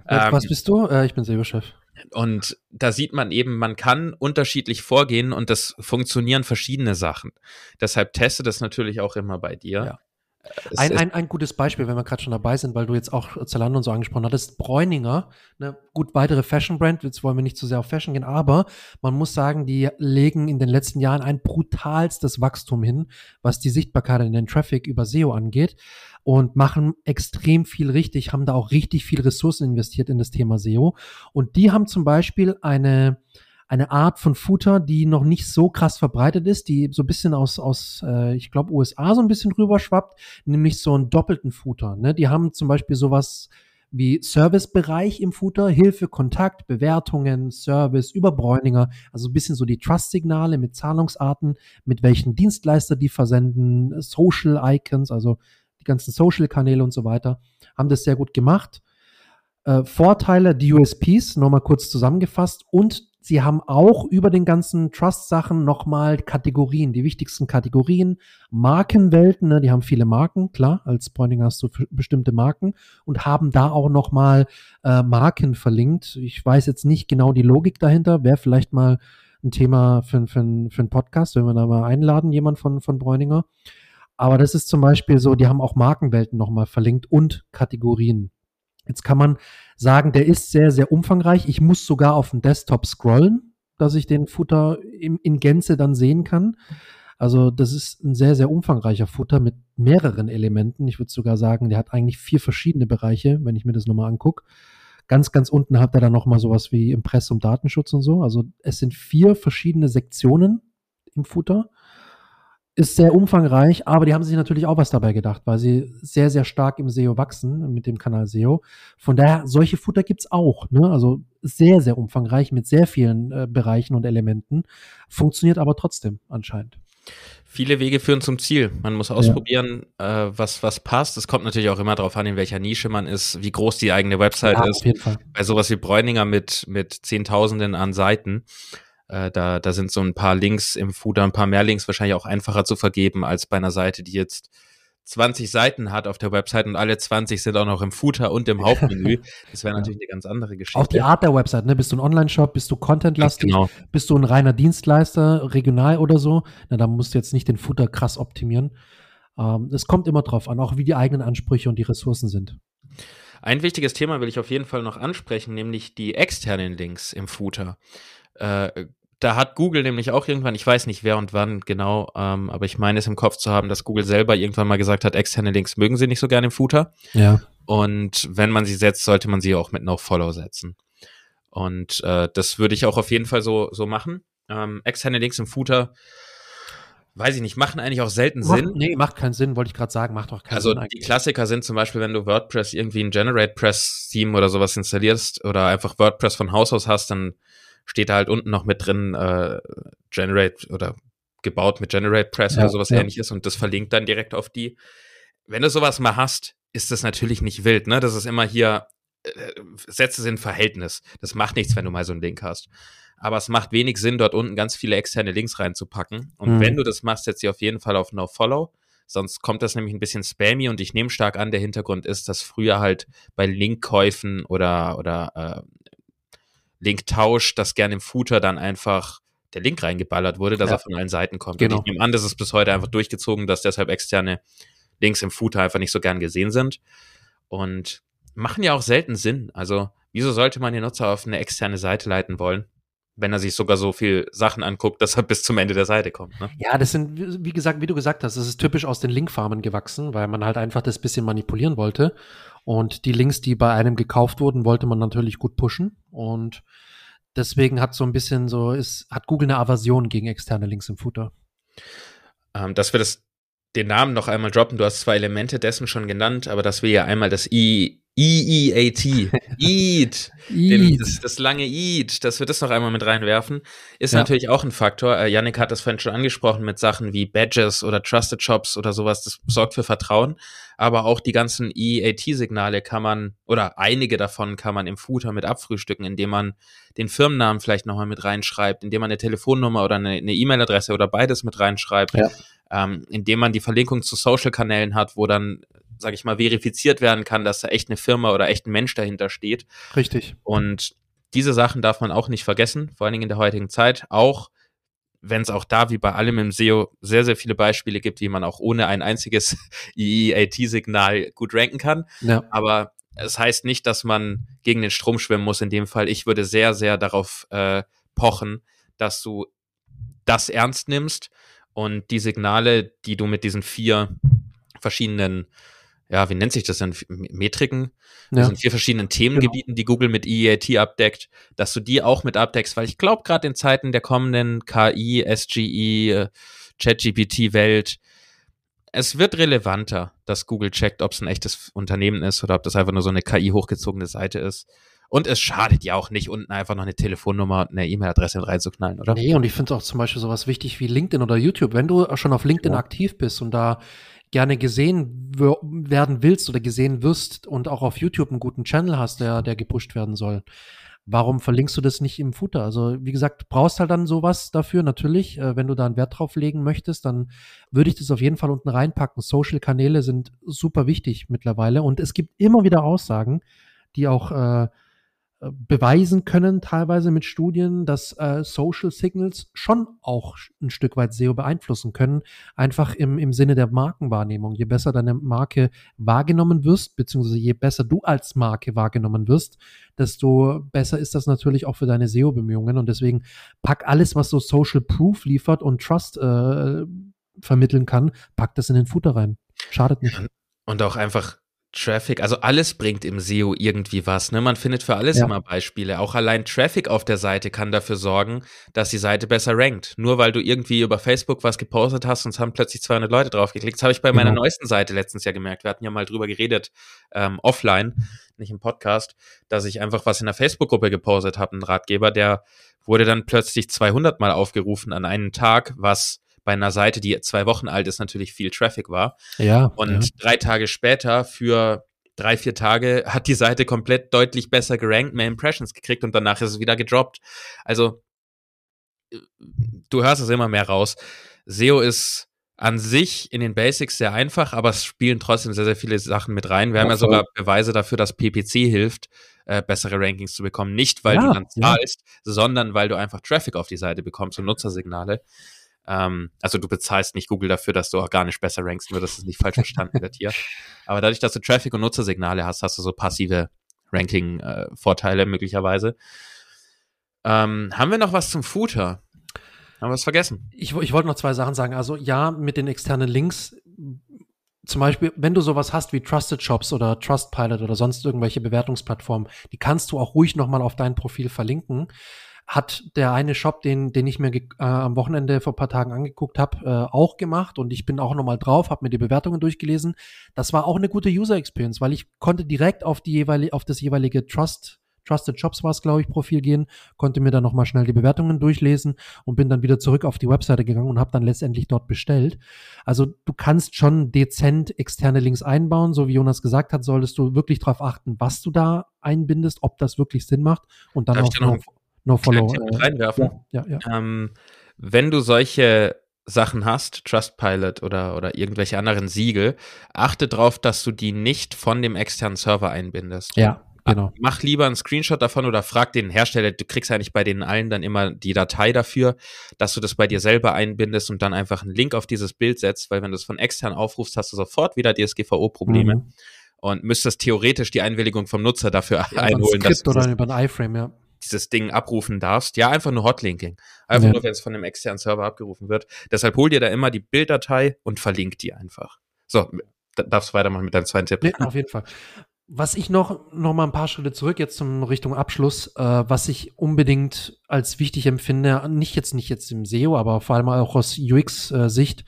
[0.08, 0.86] Ähm, was bist du?
[0.86, 1.64] Äh, ich bin SEO-Chef.
[2.12, 7.32] Und da sieht man eben, man kann unterschiedlich vorgehen und das funktionieren verschiedene Sachen.
[7.80, 9.84] Deshalb teste das natürlich auch immer bei dir.
[9.84, 9.98] Ja.
[10.76, 13.44] Ein, ein, ein gutes Beispiel, wenn wir gerade schon dabei sind, weil du jetzt auch
[13.46, 17.66] Zalando und so angesprochen hattest, Bräuninger, ne, gut, weitere Fashion-Brand, jetzt wollen wir nicht zu
[17.66, 18.66] sehr auf Fashion gehen, aber
[19.02, 23.06] man muss sagen, die legen in den letzten Jahren ein brutalstes Wachstum hin,
[23.42, 25.76] was die Sichtbarkeit in den Traffic über SEO angeht
[26.22, 30.58] und machen extrem viel richtig, haben da auch richtig viel Ressourcen investiert in das Thema
[30.58, 30.96] SEO
[31.32, 33.18] und die haben zum Beispiel eine
[33.68, 37.34] eine Art von Footer, die noch nicht so krass verbreitet ist, die so ein bisschen
[37.34, 41.96] aus, aus äh, ich glaube, USA so ein bisschen rüberschwappt, nämlich so einen doppelten Footer.
[41.96, 42.14] Ne?
[42.14, 43.48] Die haben zum Beispiel sowas
[43.90, 49.78] wie Servicebereich im Footer, Hilfe, Kontakt, Bewertungen, Service über Bräuninger, also ein bisschen so die
[49.78, 55.38] Trust-Signale mit Zahlungsarten, mit welchen Dienstleister die versenden, Social Icons, also
[55.80, 57.40] die ganzen Social-Kanäle und so weiter,
[57.76, 58.82] haben das sehr gut gemacht.
[59.66, 65.64] Äh, Vorteile, die USPs, nochmal kurz zusammengefasst und Sie haben auch über den ganzen Trust-Sachen
[65.64, 68.18] nochmal Kategorien, die wichtigsten Kategorien,
[68.52, 72.74] Markenwelten, ne, die haben viele Marken, klar, als Bräuninger hast du bestimmte Marken
[73.04, 74.46] und haben da auch nochmal
[74.84, 76.14] äh, Marken verlinkt.
[76.22, 78.98] Ich weiß jetzt nicht genau die Logik dahinter, wäre vielleicht mal
[79.42, 83.00] ein Thema für, für, für einen Podcast, wenn wir da mal einladen, jemand von, von
[83.00, 83.44] Bräuninger.
[84.16, 88.30] Aber das ist zum Beispiel so, die haben auch Markenwelten nochmal verlinkt und Kategorien.
[88.86, 89.38] Jetzt kann man
[89.76, 91.48] sagen, der ist sehr, sehr umfangreich.
[91.48, 95.94] Ich muss sogar auf dem Desktop scrollen, dass ich den Footer in, in Gänze dann
[95.94, 96.56] sehen kann.
[97.18, 100.86] Also das ist ein sehr, sehr umfangreicher Footer mit mehreren Elementen.
[100.86, 104.10] Ich würde sogar sagen, der hat eigentlich vier verschiedene Bereiche, wenn ich mir das nochmal
[104.10, 104.44] angucke.
[105.08, 108.22] Ganz, ganz unten hat er dann nochmal sowas wie Impressum Datenschutz und so.
[108.22, 110.60] Also es sind vier verschiedene Sektionen
[111.14, 111.70] im Footer
[112.76, 116.28] ist sehr umfangreich, aber die haben sich natürlich auch was dabei gedacht, weil sie sehr,
[116.28, 118.62] sehr stark im SEO wachsen mit dem Kanal SEO.
[118.98, 120.70] Von daher, solche Futter gibt's auch.
[120.70, 120.88] Ne?
[120.90, 124.64] Also sehr, sehr umfangreich mit sehr vielen äh, Bereichen und Elementen.
[125.08, 126.78] Funktioniert aber trotzdem anscheinend.
[127.46, 128.70] Viele Wege führen zum Ziel.
[128.82, 130.26] Man muss ausprobieren, ja.
[130.26, 131.16] äh, was, was passt.
[131.16, 133.92] Es kommt natürlich auch immer darauf an, in welcher Nische man ist, wie groß die
[133.92, 134.80] eigene Website ja, ist.
[134.80, 135.16] Auf jeden Fall.
[135.32, 138.44] Bei sowas wie Bräuninger mit, mit Zehntausenden an Seiten
[139.08, 142.14] äh, da, da sind so ein paar Links im Footer, ein paar mehr Links wahrscheinlich
[142.14, 144.50] auch einfacher zu vergeben als bei einer Seite, die jetzt
[145.04, 148.48] 20 Seiten hat auf der Website und alle 20 sind auch noch im Footer und
[148.48, 149.18] im Hauptmenü.
[149.52, 150.80] Das wäre natürlich eine ganz andere Geschichte.
[150.80, 151.76] Auch die Art der Website, ne?
[151.76, 153.70] Bist du ein Online-Shop, bist du Content-lastig, genau.
[153.92, 156.42] bist du ein reiner Dienstleister, regional oder so?
[156.68, 158.76] Na, da musst du jetzt nicht den Footer krass optimieren.
[159.38, 162.58] Ähm, es kommt immer drauf an, auch wie die eigenen Ansprüche und die Ressourcen sind.
[163.42, 167.28] Ein wichtiges Thema will ich auf jeden Fall noch ansprechen, nämlich die externen Links im
[167.28, 167.78] Footer.
[168.38, 168.86] Äh,
[169.18, 172.66] da hat Google nämlich auch irgendwann, ich weiß nicht wer und wann genau, ähm, aber
[172.66, 175.52] ich meine es im Kopf zu haben, dass Google selber irgendwann mal gesagt hat, externe
[175.52, 176.92] Links mögen sie nicht so gerne im Footer.
[177.14, 177.40] Ja.
[177.64, 180.76] Und wenn man sie setzt, sollte man sie auch mit No-Follow setzen.
[181.48, 184.22] Und äh, das würde ich auch auf jeden Fall so, so machen.
[184.48, 185.94] Ähm, externe Links im Footer,
[187.14, 188.72] weiß ich nicht, machen eigentlich auch selten macht, Sinn.
[188.74, 190.78] Nee, macht keinen Sinn, wollte ich gerade sagen, macht auch keinen also Sinn.
[190.78, 194.50] Also die Klassiker sind zum Beispiel, wenn du WordPress irgendwie ein Generate Press Theme oder
[194.50, 197.34] sowas installierst oder einfach WordPress von Haus aus hast, dann
[197.86, 199.58] steht da halt unten noch mit drin, äh,
[200.10, 200.94] Generate oder
[201.42, 202.98] gebaut mit Generate Press ja, oder sowas ja.
[202.98, 204.76] ähnliches und das verlinkt dann direkt auf die.
[205.46, 208.00] Wenn du sowas mal hast, ist das natürlich nicht wild, ne?
[208.00, 208.86] Das ist immer hier,
[209.22, 209.52] äh,
[209.86, 211.02] setze es in Verhältnis.
[211.20, 212.68] Das macht nichts, wenn du mal so einen Link hast.
[213.16, 216.32] Aber es macht wenig Sinn, dort unten ganz viele externe Links reinzupacken.
[216.36, 216.60] Und mhm.
[216.60, 218.72] wenn du das machst, setz sie auf jeden Fall auf No Follow.
[219.06, 222.28] Sonst kommt das nämlich ein bisschen spammy und ich nehme stark an, der Hintergrund ist,
[222.28, 225.85] dass früher halt bei Linkkäufen oder, oder äh,
[226.80, 229.20] Linktausch, dass gerne im Footer dann einfach
[229.54, 230.76] der Link reingeballert wurde, dass ja.
[230.76, 231.58] er von allen Seiten kommt.
[231.58, 231.76] Genau.
[231.76, 234.40] Und ich nehme an, das ist bis heute einfach durchgezogen, dass deshalb externe
[235.00, 236.80] Links im Footer einfach nicht so gern gesehen sind.
[237.48, 238.02] Und
[238.34, 239.50] machen ja auch selten Sinn.
[239.54, 242.66] Also, wieso sollte man den Nutzer auf eine externe Seite leiten wollen?
[243.16, 246.10] wenn er sich sogar so viel Sachen anguckt, dass er bis zum Ende der Seite
[246.10, 246.38] kommt.
[246.38, 246.50] Ne?
[246.58, 249.62] Ja, das sind, wie gesagt, wie du gesagt hast, das ist typisch aus den Linkfarmen
[249.62, 252.14] gewachsen, weil man halt einfach das bisschen manipulieren wollte.
[252.66, 255.98] Und die Links, die bei einem gekauft wurden, wollte man natürlich gut pushen.
[256.10, 256.64] Und
[257.36, 260.96] deswegen hat so ein bisschen so, ist, hat Google eine Aversion gegen externe Links im
[260.96, 261.30] Footer.
[262.54, 263.24] Ähm, dass wir das,
[263.76, 266.90] den Namen noch einmal droppen, du hast zwei Elemente dessen schon genannt, aber dass wir
[266.90, 269.04] ja einmal das I EEAT,
[269.58, 273.60] EAT, den, das, das, lange EAT, dass wir das noch einmal mit reinwerfen,
[273.98, 274.20] ist ja.
[274.20, 275.18] natürlich auch ein Faktor.
[275.18, 278.94] Äh, Yannick hat das vorhin schon angesprochen mit Sachen wie Badges oder Trusted Shops oder
[278.94, 280.36] sowas, das sorgt für Vertrauen.
[280.78, 285.44] Aber auch die ganzen EAT-Signale kann man, oder einige davon kann man im Footer mit
[285.44, 286.54] abfrühstücken, indem man
[286.96, 291.44] den Firmennamen vielleicht nochmal mit reinschreibt, indem man eine Telefonnummer oder eine E-Mail-Adresse oder beides
[291.44, 292.14] mit reinschreibt.
[292.14, 292.30] Ja.
[292.68, 295.60] Ähm, indem man die Verlinkung zu Social-Kanälen hat, wo dann
[295.98, 298.94] sage ich mal, verifiziert werden kann, dass da echt eine Firma oder echt ein Mensch
[298.94, 299.66] dahinter steht.
[299.94, 300.36] Richtig.
[300.42, 300.94] Und
[301.34, 304.06] diese Sachen darf man auch nicht vergessen, vor allen Dingen in der heutigen Zeit.
[304.08, 304.50] Auch
[305.20, 308.28] wenn es auch da wie bei allem im SEO sehr, sehr viele Beispiele gibt, wie
[308.28, 309.56] man auch ohne ein einziges
[309.96, 312.04] EEAT-Signal gut ranken kann.
[312.20, 312.42] Ja.
[312.50, 316.08] Aber es heißt nicht, dass man gegen den Strom schwimmen muss in dem Fall.
[316.08, 317.82] Ich würde sehr, sehr darauf äh,
[318.14, 318.62] pochen,
[318.98, 319.46] dass du
[320.24, 321.30] das ernst nimmst
[321.72, 324.16] und die Signale, die du mit diesen vier
[324.80, 325.46] verschiedenen
[326.08, 326.94] ja, wie nennt sich das denn?
[327.08, 327.90] Metriken?
[328.30, 328.38] Ja.
[328.38, 329.76] Das sind vier verschiedenen Themengebieten, genau.
[329.76, 333.48] die Google mit EAT abdeckt, dass du die auch mit abdeckst, weil ich glaube, gerade
[333.48, 336.28] in Zeiten der kommenden KI, SGE, äh,
[336.80, 337.96] ChatGPT-Welt,
[338.92, 342.76] es wird relevanter, dass Google checkt, ob es ein echtes Unternehmen ist oder ob das
[342.76, 344.66] einfach nur so eine KI hochgezogene Seite ist.
[345.08, 349.00] Und es schadet ja auch nicht, unten einfach noch eine Telefonnummer und eine E-Mail-Adresse reinzuknallen,
[349.00, 349.14] oder?
[349.14, 351.74] Nee, und ich finde auch zum Beispiel sowas wichtig wie LinkedIn oder YouTube.
[351.74, 352.78] Wenn du schon auf LinkedIn ja.
[352.78, 353.78] aktiv bist und da
[354.36, 359.20] gerne gesehen werden willst oder gesehen wirst und auch auf YouTube einen guten Channel hast,
[359.20, 360.42] der, der gepusht werden soll,
[361.06, 362.62] warum verlinkst du das nicht im Footer?
[362.62, 365.38] Also, wie gesagt, brauchst halt dann sowas dafür, natürlich.
[365.38, 367.30] Äh, wenn du da einen Wert drauf legen möchtest, dann
[367.70, 369.22] würde ich das auf jeden Fall unten reinpacken.
[369.22, 373.40] Social-Kanäle sind super wichtig mittlerweile und es gibt immer wieder Aussagen,
[373.96, 374.68] die auch äh,
[375.40, 381.34] beweisen können, teilweise mit Studien, dass äh, Social Signals schon auch ein Stück weit SEO
[381.34, 382.22] beeinflussen können,
[382.54, 384.54] einfach im, im Sinne der Markenwahrnehmung.
[384.54, 389.58] Je besser deine Marke wahrgenommen wirst, beziehungsweise je besser du als Marke wahrgenommen wirst,
[389.98, 392.78] desto besser ist das natürlich auch für deine SEO-Bemühungen.
[392.78, 393.22] Und deswegen
[393.62, 396.84] pack alles, was so Social Proof liefert und Trust äh,
[397.40, 399.36] vermitteln kann, pack das in den Footer rein.
[399.70, 400.26] Schadet nicht.
[400.64, 401.36] Und auch einfach
[401.76, 404.32] Traffic, also alles bringt im SEO irgendwie was.
[404.32, 404.40] Ne?
[404.40, 405.26] Man findet für alles ja.
[405.26, 406.00] immer Beispiele.
[406.00, 409.94] Auch allein Traffic auf der Seite kann dafür sorgen, dass die Seite besser rankt.
[409.96, 413.30] Nur weil du irgendwie über Facebook was gepostet hast und es haben plötzlich 200 Leute
[413.30, 413.76] drauf geklickt.
[413.76, 414.24] Das habe ich bei genau.
[414.24, 415.64] meiner neuesten Seite letztens ja gemerkt.
[415.64, 416.72] Wir hatten ja mal drüber geredet,
[417.12, 417.94] ähm, offline,
[418.38, 419.14] nicht im Podcast,
[419.48, 421.56] dass ich einfach was in der Facebook-Gruppe gepostet habe.
[421.56, 422.42] Ein Ratgeber, der
[422.86, 427.44] wurde dann plötzlich 200 Mal aufgerufen an einen Tag, was bei einer Seite, die zwei
[427.44, 429.16] Wochen alt ist, natürlich viel Traffic war.
[429.36, 429.66] Ja.
[429.76, 430.10] Und ja.
[430.18, 435.26] drei Tage später für drei, vier Tage hat die Seite komplett deutlich besser gerankt, mehr
[435.26, 437.18] Impressions gekriegt und danach ist es wieder gedroppt.
[437.64, 438.02] Also,
[439.90, 440.96] du hörst es immer mehr raus.
[441.46, 445.76] SEO ist an sich in den Basics sehr einfach, aber es spielen trotzdem sehr, sehr
[445.76, 446.72] viele Sachen mit rein.
[446.72, 449.08] Wir ja, haben ja sogar Beweise dafür, dass PPC hilft,
[449.46, 450.74] äh, bessere Rankings zu bekommen.
[450.74, 452.32] Nicht, weil ja, du dann zahlst, ja.
[452.32, 455.20] sondern weil du einfach Traffic auf die Seite bekommst und Nutzersignale.
[455.86, 459.24] Ähm, also du bezahlst nicht Google dafür, dass du organisch besser rankst, nur dass es
[459.24, 460.32] nicht falsch verstanden wird hier.
[460.86, 463.48] Aber dadurch, dass du Traffic und Nutzersignale hast, hast du so passive
[463.92, 465.96] Ranking-Vorteile äh, möglicherweise.
[467.24, 469.02] Ähm, haben wir noch was zum Footer?
[469.80, 470.50] Haben wir es vergessen?
[470.52, 471.74] Ich, ich wollte noch zwei Sachen sagen.
[471.74, 473.54] Also ja, mit den externen Links
[474.66, 479.28] zum Beispiel, wenn du sowas hast wie Trusted Shops oder Trustpilot oder sonst irgendwelche Bewertungsplattformen,
[479.52, 481.86] die kannst du auch ruhig nochmal auf dein Profil verlinken
[482.46, 486.38] hat der eine Shop, den, den ich mir äh, am Wochenende vor paar Tagen angeguckt
[486.38, 489.96] habe, äh, auch gemacht und ich bin auch nochmal drauf, habe mir die Bewertungen durchgelesen.
[490.34, 493.64] Das war auch eine gute User Experience, weil ich konnte direkt auf die jeweilige, auf
[493.64, 497.64] das jeweilige Trust Trusted Shops war es, glaube ich, Profil gehen, konnte mir dann nochmal
[497.64, 501.12] schnell die Bewertungen durchlesen und bin dann wieder zurück auf die Webseite gegangen und habe
[501.12, 502.38] dann letztendlich dort bestellt.
[502.84, 507.34] Also du kannst schon dezent externe Links einbauen, so wie Jonas gesagt hat, solltest du
[507.34, 511.26] wirklich darauf achten, was du da einbindest, ob das wirklich Sinn macht und dann Darf
[511.26, 511.58] auch noch
[512.06, 512.54] No Follow.
[512.54, 513.30] Äh, reinwerfen.
[513.50, 513.98] Ja, ja, ja.
[513.98, 514.30] Ähm,
[514.78, 519.56] wenn du solche Sachen hast, Trustpilot oder, oder irgendwelche anderen Siegel,
[519.92, 523.36] achte darauf, dass du die nicht von dem externen Server einbindest.
[523.36, 524.12] Ja, genau.
[524.20, 527.70] Mach lieber einen Screenshot davon oder frag den Hersteller, du kriegst eigentlich bei denen allen
[527.70, 529.16] dann immer die Datei dafür,
[529.58, 532.60] dass du das bei dir selber einbindest und dann einfach einen Link auf dieses Bild
[532.60, 535.96] setzt, weil wenn du es von extern aufrufst, hast du sofort wieder DSGVO-Probleme.
[535.96, 536.12] Mhm.
[536.58, 539.62] Und müsstest theoretisch die Einwilligung vom Nutzer dafür ja, einholen.
[539.62, 540.92] Ein Skript oder über ein iFrame, ja
[541.24, 542.56] dieses Ding abrufen darfst.
[542.56, 543.56] Ja, einfach nur Hotlinking.
[543.88, 544.12] Einfach ja.
[544.12, 545.86] nur, wenn es von einem externen Server abgerufen wird.
[546.10, 548.98] Deshalb hol dir da immer die Bilddatei und verlink die einfach.
[549.26, 549.50] So,
[549.94, 551.22] darfst du weitermachen mit deinem zweiten Tipp.
[551.22, 551.84] Nee, auf jeden Fall.
[552.48, 556.28] Was ich noch, noch mal ein paar Schritte zurück jetzt zum Richtung Abschluss, äh, was
[556.28, 560.76] ich unbedingt als wichtig empfinde, nicht jetzt, nicht jetzt im SEO, aber vor allem auch
[560.76, 562.04] aus UX-Sicht,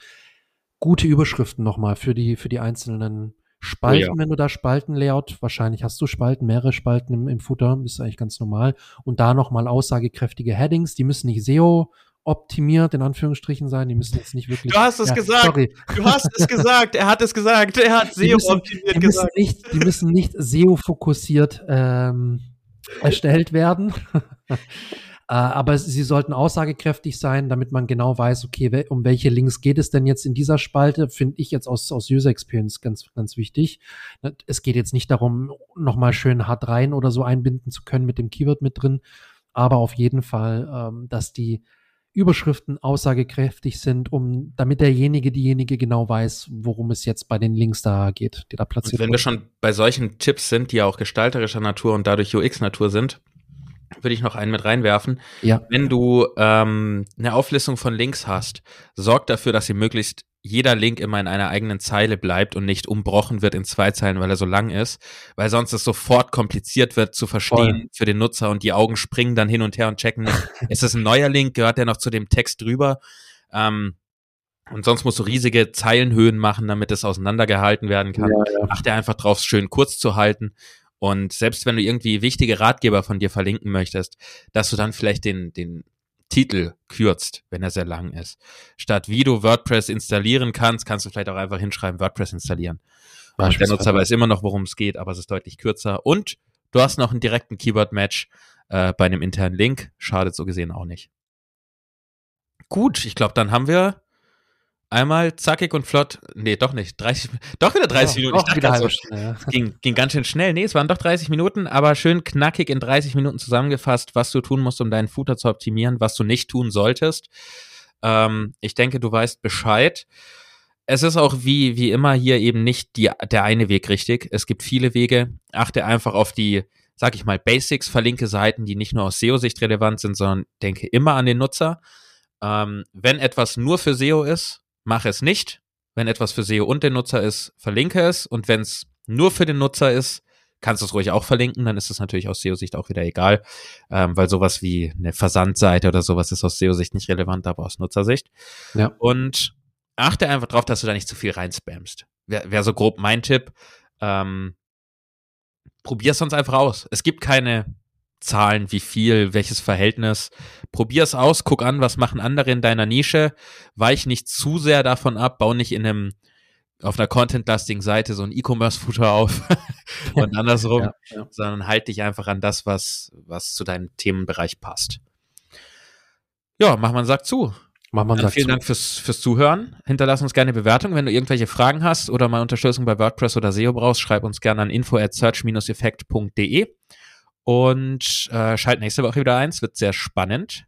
[0.78, 4.18] gute Überschriften nochmal für die, für die einzelnen Spalten, oh ja.
[4.18, 8.16] wenn du da Spaltenlayout, wahrscheinlich hast du Spalten, mehrere Spalten im, im Footer, ist eigentlich
[8.16, 8.74] ganz normal.
[9.04, 11.92] Und da nochmal aussagekräftige Headings, die müssen nicht SEO
[12.28, 13.88] optimiert in Anführungsstrichen sein.
[13.88, 14.72] Die müssen jetzt nicht wirklich.
[14.72, 15.44] Du hast es ja, gesagt.
[15.46, 15.74] Sorry.
[15.96, 16.94] Du hast es gesagt.
[16.94, 17.78] Er hat es gesagt.
[17.78, 19.30] Er hat SEO müssen, optimiert gesagt.
[19.36, 22.40] Müssen nicht, die müssen nicht SEO fokussiert ähm,
[23.00, 23.94] erstellt werden.
[25.28, 29.76] Äh, aber sie sollten aussagekräftig sein, damit man genau weiß, okay, um welche Links geht
[29.76, 33.36] es denn jetzt in dieser Spalte, finde ich jetzt aus, aus User Experience ganz, ganz
[33.36, 33.80] wichtig.
[34.22, 38.16] Ne, es geht jetzt nicht darum, nochmal schön H3 oder so einbinden zu können mit
[38.16, 39.00] dem Keyword mit drin,
[39.52, 41.62] aber auf jeden Fall, ähm, dass die
[42.14, 47.82] Überschriften aussagekräftig sind, um damit derjenige, diejenige genau weiß, worum es jetzt bei den Links
[47.82, 50.86] da geht, die da platziert und Wenn wir schon bei solchen Tipps sind, die ja
[50.86, 53.20] auch gestalterischer Natur und dadurch UX-Natur sind,
[54.00, 55.20] würde ich noch einen mit reinwerfen.
[55.42, 55.62] Ja.
[55.68, 58.62] Wenn du ähm, eine Auflistung von Links hast,
[58.94, 62.86] sorg dafür, dass sie möglichst jeder Link immer in einer eigenen Zeile bleibt und nicht
[62.86, 65.00] umbrochen wird in zwei Zeilen, weil er so lang ist,
[65.36, 67.88] weil sonst es sofort kompliziert wird zu verstehen Voll.
[67.92, 70.28] für den Nutzer und die Augen springen dann hin und her und checken
[70.68, 73.00] ist es ein neuer Link, gehört der noch zu dem Text drüber?
[73.52, 73.96] Ähm,
[74.70, 78.30] und sonst musst du riesige Zeilenhöhen machen, damit es auseinandergehalten werden kann.
[78.30, 78.66] Ja, ja.
[78.68, 80.54] Achte einfach drauf, schön kurz zu halten
[80.98, 84.16] und selbst wenn du irgendwie wichtige Ratgeber von dir verlinken möchtest,
[84.52, 85.84] dass du dann vielleicht den, den
[86.28, 88.38] Titel kürzt, wenn er sehr lang ist.
[88.76, 92.80] Statt wie du WordPress installieren kannst, kannst du vielleicht auch einfach hinschreiben, WordPress installieren.
[93.36, 96.04] Und der Nutzer weiß immer noch, worum es geht, aber es ist deutlich kürzer.
[96.04, 96.36] Und
[96.72, 98.28] du hast noch einen direkten Keyword-Match
[98.68, 99.92] äh, bei einem internen Link.
[99.96, 101.08] Schadet so gesehen auch nicht.
[102.68, 104.02] Gut, ich glaube, dann haben wir
[104.90, 106.18] Einmal zackig und flott.
[106.34, 106.98] Nee, doch nicht.
[106.98, 108.44] 30, doch wieder 30 ja, Minuten.
[108.48, 109.36] Ich wieder halbe Stunde, ja.
[109.50, 110.54] ging, ging ganz schön schnell.
[110.54, 114.40] Nee, es waren doch 30 Minuten, aber schön knackig in 30 Minuten zusammengefasst, was du
[114.40, 117.28] tun musst, um deinen Footer zu optimieren, was du nicht tun solltest.
[118.02, 120.06] Ähm, ich denke, du weißt Bescheid.
[120.86, 124.28] Es ist auch wie, wie immer hier eben nicht die, der eine Weg richtig.
[124.30, 125.34] Es gibt viele Wege.
[125.52, 126.64] Achte einfach auf die,
[126.96, 130.86] sag ich mal, Basics, verlinke Seiten, die nicht nur aus SEO-Sicht relevant sind, sondern denke
[130.86, 131.82] immer an den Nutzer.
[132.42, 135.60] Ähm, wenn etwas nur für SEO ist, mache es nicht.
[135.94, 138.26] Wenn etwas für SEO und den Nutzer ist, verlinke es.
[138.26, 140.22] Und wenn es nur für den Nutzer ist,
[140.60, 143.42] kannst du es ruhig auch verlinken, dann ist es natürlich aus SEO-Sicht auch wieder egal,
[143.90, 147.78] ähm, weil sowas wie eine Versandseite oder sowas ist aus SEO-Sicht nicht relevant, aber aus
[147.78, 148.28] Nutzersicht.
[148.74, 148.92] Ja.
[148.98, 149.54] Und
[149.94, 152.06] achte einfach drauf, dass du da nicht zu viel reinspammst.
[152.26, 153.52] Wäre wär so grob mein Tipp.
[154.00, 154.56] Ähm,
[155.84, 156.88] Probier es sonst einfach aus.
[156.90, 157.74] Es gibt keine
[158.20, 160.30] Zahlen, wie viel, welches Verhältnis.
[160.72, 163.32] Probier es aus, guck an, was machen andere in deiner Nische.
[163.76, 166.12] Weich nicht zu sehr davon ab, bau nicht in einem
[166.82, 169.42] auf einer content-lastigen Seite so ein E-Commerce-Footer auf
[170.14, 171.26] und andersrum, ja, ja.
[171.30, 175.00] sondern halt dich einfach an das, was, was zu deinem Themenbereich passt.
[176.58, 177.52] Ja, mach mal einen Sack zu.
[177.90, 178.50] Mach mal einen Sack vielen zu.
[178.50, 179.76] Dank fürs, fürs Zuhören.
[179.86, 180.94] Hinterlass uns gerne Bewertung.
[180.94, 184.40] Wenn du irgendwelche Fragen hast oder mal Unterstützung bei WordPress oder SEO brauchst, schreib uns
[184.40, 186.66] gerne an info at search-effekt.de.
[187.48, 190.66] Und äh, schalt nächste Woche wieder eins, wird sehr spannend.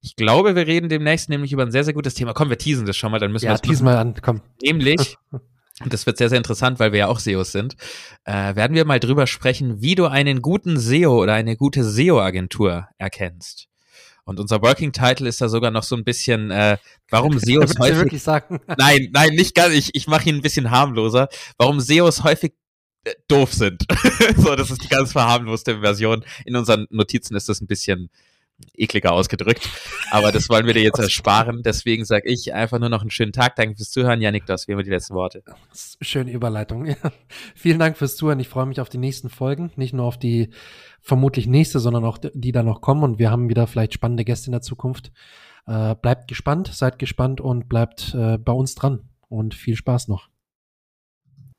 [0.00, 2.32] Ich glaube, wir reden demnächst nämlich über ein sehr, sehr gutes Thema.
[2.32, 4.40] Komm, wir teasen das schon mal, dann müssen ja, wir teasen mal an, komm.
[4.62, 7.76] Nämlich, und das wird sehr, sehr interessant, weil wir ja auch SEOs sind,
[8.24, 12.88] äh, werden wir mal drüber sprechen, wie du einen guten SEO oder eine gute SEO-Agentur
[12.96, 13.68] erkennst.
[14.24, 16.78] Und unser Working Title ist da sogar noch so ein bisschen, äh,
[17.10, 17.98] warum SEOs häufig.
[17.98, 18.60] wirklich sagen?
[18.78, 19.74] Nein, nein, nicht ganz.
[19.74, 21.28] Ich, ich mache ihn ein bisschen harmloser.
[21.58, 22.54] Warum SEOs häufig
[23.28, 23.86] doof sind.
[24.36, 26.24] so, das ist die ganz verharmloste Version.
[26.44, 28.10] In unseren Notizen ist das ein bisschen
[28.76, 29.68] ekliger ausgedrückt.
[30.10, 31.62] Aber das wollen wir dir jetzt ersparen.
[31.62, 33.56] Deswegen sage ich einfach nur noch einen schönen Tag.
[33.56, 34.20] Danke fürs Zuhören.
[34.20, 35.42] Janik, das wären die letzten Worte.
[36.00, 36.86] Schöne Überleitung.
[36.86, 36.96] Ja.
[37.54, 38.40] Vielen Dank fürs Zuhören.
[38.40, 39.72] Ich freue mich auf die nächsten Folgen.
[39.76, 40.50] Nicht nur auf die
[41.00, 43.02] vermutlich nächste, sondern auch die da noch kommen.
[43.02, 45.12] Und wir haben wieder vielleicht spannende Gäste in der Zukunft.
[45.66, 49.08] Äh, bleibt gespannt, seid gespannt und bleibt äh, bei uns dran.
[49.28, 50.28] Und viel Spaß noch.